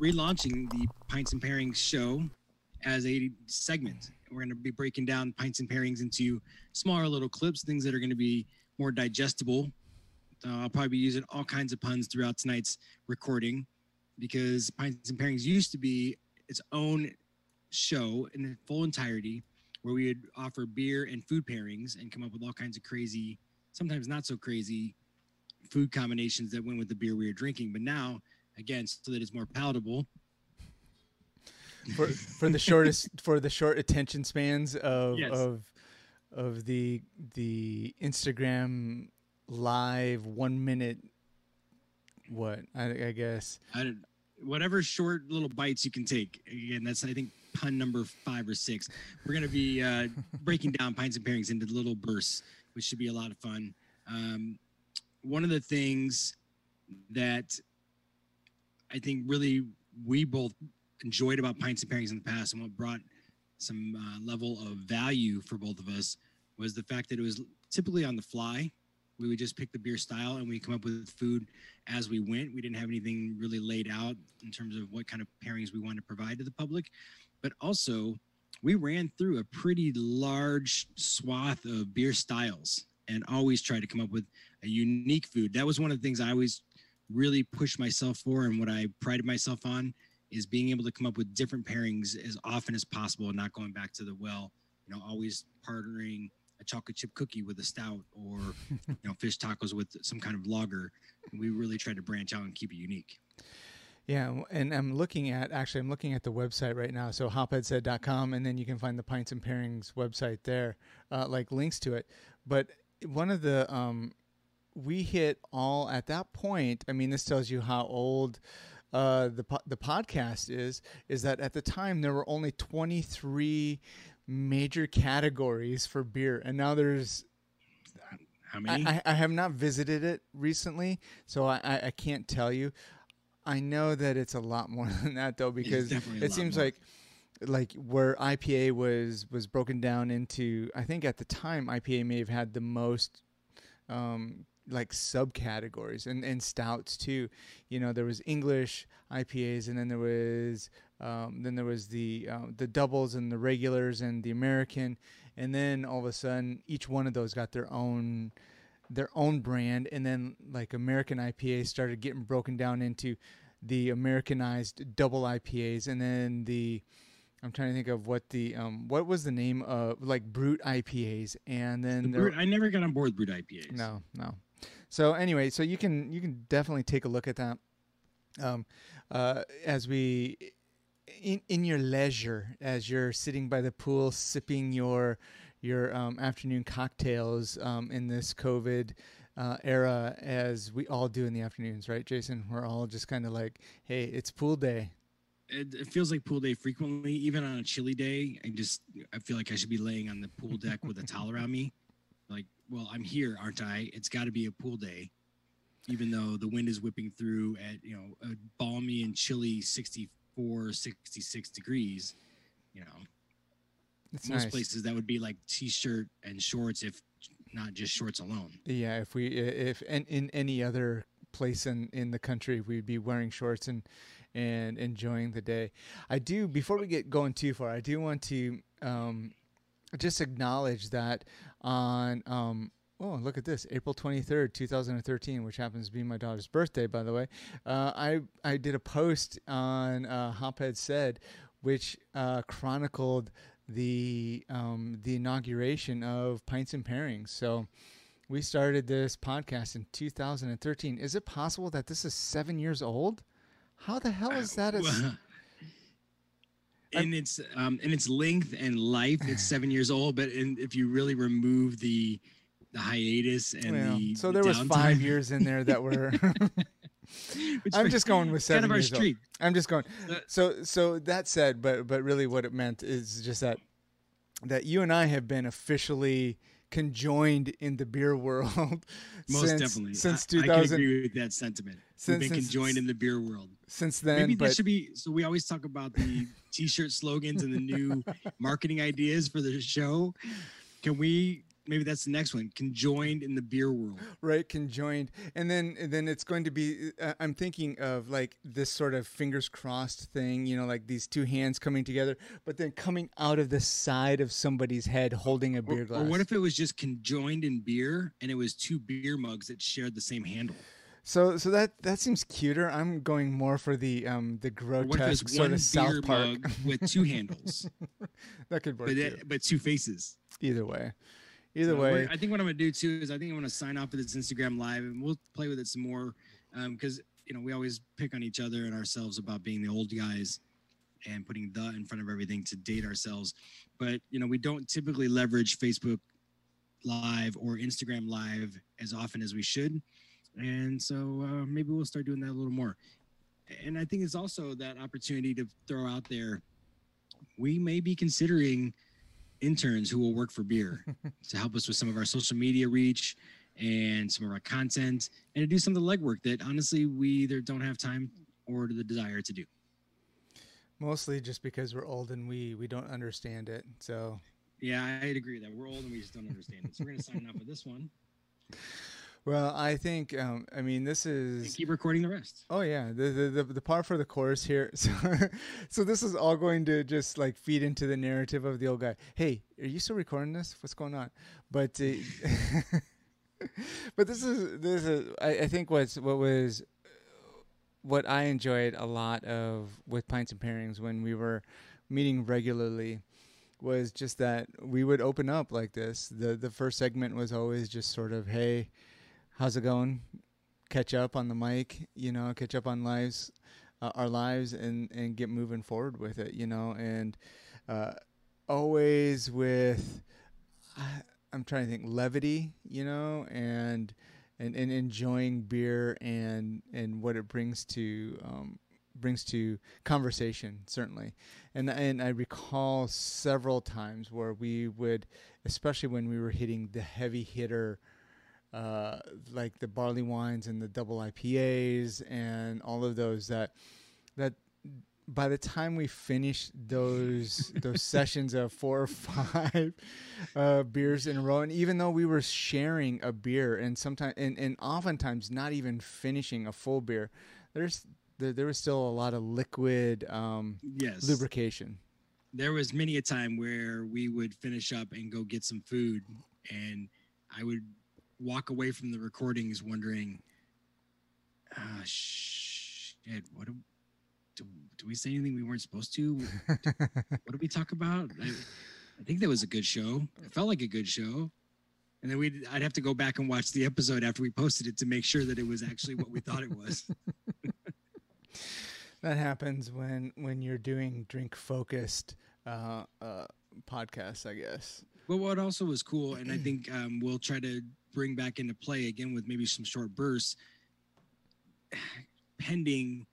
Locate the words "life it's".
258.78-259.42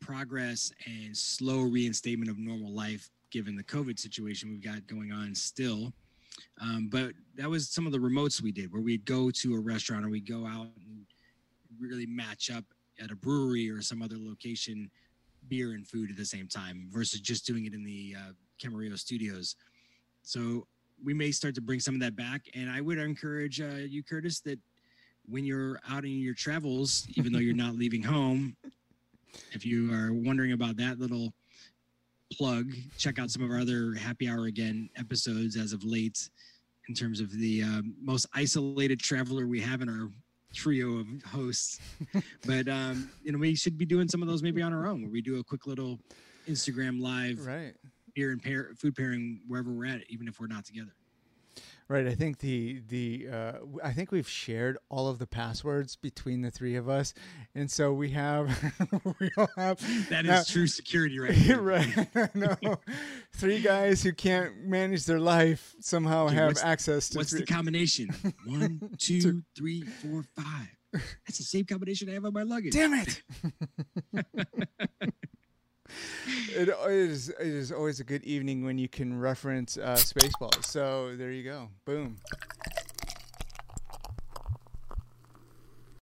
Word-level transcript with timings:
progress 0.00 0.72
and 0.86 1.16
slow 1.16 1.60
reinstatement 1.60 2.28
of 2.28 2.36
normal 2.36 2.72
life, 2.72 3.08
given 3.30 3.54
the 3.54 3.62
COVID 3.62 3.96
situation 3.96 4.50
we've 4.50 4.64
got 4.64 4.84
going 4.88 5.12
on 5.12 5.36
still. 5.36 5.92
Um, 6.60 6.88
but 6.90 7.12
that 7.36 7.48
was 7.48 7.68
some 7.68 7.86
of 7.86 7.92
the 7.92 7.98
remotes 7.98 8.42
we 8.42 8.50
did, 8.50 8.72
where 8.72 8.82
we'd 8.82 9.04
go 9.04 9.30
to 9.30 9.54
a 9.54 9.60
restaurant 9.60 10.04
or 10.04 10.08
we'd 10.08 10.28
go 10.28 10.44
out 10.48 10.66
and 10.88 11.06
really 11.78 12.06
match 12.06 12.50
up 12.50 12.64
at 13.00 13.12
a 13.12 13.16
brewery 13.16 13.70
or 13.70 13.80
some 13.82 14.02
other 14.02 14.16
location, 14.18 14.90
beer 15.46 15.74
and 15.74 15.86
food 15.86 16.10
at 16.10 16.16
the 16.16 16.24
same 16.24 16.48
time, 16.48 16.88
versus 16.90 17.20
just 17.20 17.46
doing 17.46 17.66
it 17.66 17.74
in 17.74 17.84
the 17.84 18.16
uh, 18.18 18.32
Camarillo 18.60 18.98
studios. 18.98 19.54
So 20.22 20.66
we 21.04 21.14
may 21.14 21.30
start 21.30 21.54
to 21.56 21.60
bring 21.60 21.80
some 21.80 21.94
of 21.94 22.00
that 22.00 22.16
back. 22.16 22.42
And 22.54 22.70
I 22.70 22.80
would 22.80 22.98
encourage 22.98 23.60
uh, 23.60 23.86
you, 23.88 24.02
Curtis, 24.02 24.40
that 24.40 24.58
when 25.28 25.44
you're 25.44 25.80
out 25.88 26.04
in 26.04 26.12
your 26.18 26.34
travels, 26.34 27.06
even 27.14 27.32
though 27.32 27.38
you're 27.38 27.54
not 27.54 27.74
leaving 27.76 28.02
home, 28.02 28.56
if 29.52 29.64
you 29.64 29.92
are 29.92 30.12
wondering 30.12 30.52
about 30.52 30.76
that 30.76 30.98
little 30.98 31.32
plug, 32.32 32.72
check 32.98 33.18
out 33.18 33.30
some 33.30 33.42
of 33.42 33.50
our 33.50 33.58
other 33.58 33.94
happy 33.94 34.28
hour 34.28 34.46
again 34.46 34.88
episodes 34.96 35.56
as 35.56 35.72
of 35.72 35.84
late 35.84 36.28
in 36.88 36.94
terms 36.94 37.20
of 37.20 37.30
the 37.32 37.62
uh, 37.62 37.82
most 38.02 38.26
isolated 38.34 38.98
traveler 38.98 39.46
we 39.46 39.60
have 39.60 39.80
in 39.80 39.88
our 39.88 40.10
trio 40.52 40.98
of 40.98 41.06
hosts. 41.26 41.78
but, 42.46 42.68
um, 42.68 43.10
you 43.22 43.32
know, 43.32 43.38
we 43.38 43.54
should 43.54 43.78
be 43.78 43.86
doing 43.86 44.08
some 44.08 44.22
of 44.22 44.28
those 44.28 44.42
maybe 44.42 44.62
on 44.62 44.72
our 44.72 44.86
own 44.86 45.02
where 45.02 45.10
we 45.10 45.20
do 45.20 45.38
a 45.38 45.44
quick 45.44 45.66
little 45.66 45.98
Instagram 46.48 47.00
live 47.00 47.46
Right. 47.46 47.74
Beer 48.14 48.30
and 48.30 48.42
pair, 48.42 48.70
food 48.76 48.94
pairing 48.96 49.40
wherever 49.46 49.70
we're 49.70 49.86
at, 49.86 50.02
even 50.08 50.28
if 50.28 50.40
we're 50.40 50.46
not 50.46 50.64
together. 50.64 50.94
Right. 51.88 52.06
I 52.06 52.14
think 52.14 52.38
the 52.38 52.80
the 52.88 53.26
uh, 53.32 53.52
I 53.82 53.92
think 53.92 54.12
we've 54.12 54.28
shared 54.28 54.78
all 54.88 55.08
of 55.08 55.18
the 55.18 55.26
passwords 55.26 55.96
between 55.96 56.40
the 56.42 56.50
three 56.52 56.76
of 56.76 56.88
us, 56.88 57.12
and 57.56 57.68
so 57.68 57.92
we 57.92 58.10
have 58.10 58.46
we 59.18 59.30
all 59.36 59.48
have 59.56 60.08
That 60.08 60.24
is 60.24 60.46
true 60.46 60.68
security 60.68 61.18
right 61.18 61.34
there. 61.36 61.60
right. 61.60 62.34
no, 62.36 62.56
three 63.34 63.60
guys 63.60 64.04
who 64.04 64.12
can't 64.12 64.64
manage 64.64 65.04
their 65.04 65.18
life 65.18 65.74
somehow 65.80 66.26
Okay, 66.26 66.36
have 66.36 66.58
access 66.62 67.08
to. 67.08 67.18
What's 67.18 67.30
three- 67.30 67.40
the 67.40 67.46
combination? 67.46 68.10
One, 68.46 68.90
two, 68.98 69.42
three, 69.56 69.82
four, 69.82 70.22
five. 70.36 70.68
That's 70.92 71.38
the 71.38 71.44
same 71.44 71.64
combination 71.64 72.08
I 72.08 72.12
have 72.14 72.24
on 72.24 72.32
my 72.32 72.42
luggage. 72.44 72.72
Damn 72.72 72.94
it! 72.94 73.22
It 76.50 76.68
is 76.88 77.28
it 77.28 77.46
is 77.46 77.72
always 77.72 78.00
a 78.00 78.04
good 78.04 78.24
evening 78.24 78.64
when 78.64 78.78
you 78.78 78.88
can 78.88 79.18
reference 79.18 79.76
uh, 79.76 79.94
Spaceballs. 79.94 80.64
So 80.64 81.16
there 81.16 81.30
you 81.30 81.44
go. 81.44 81.68
Boom. 81.84 82.16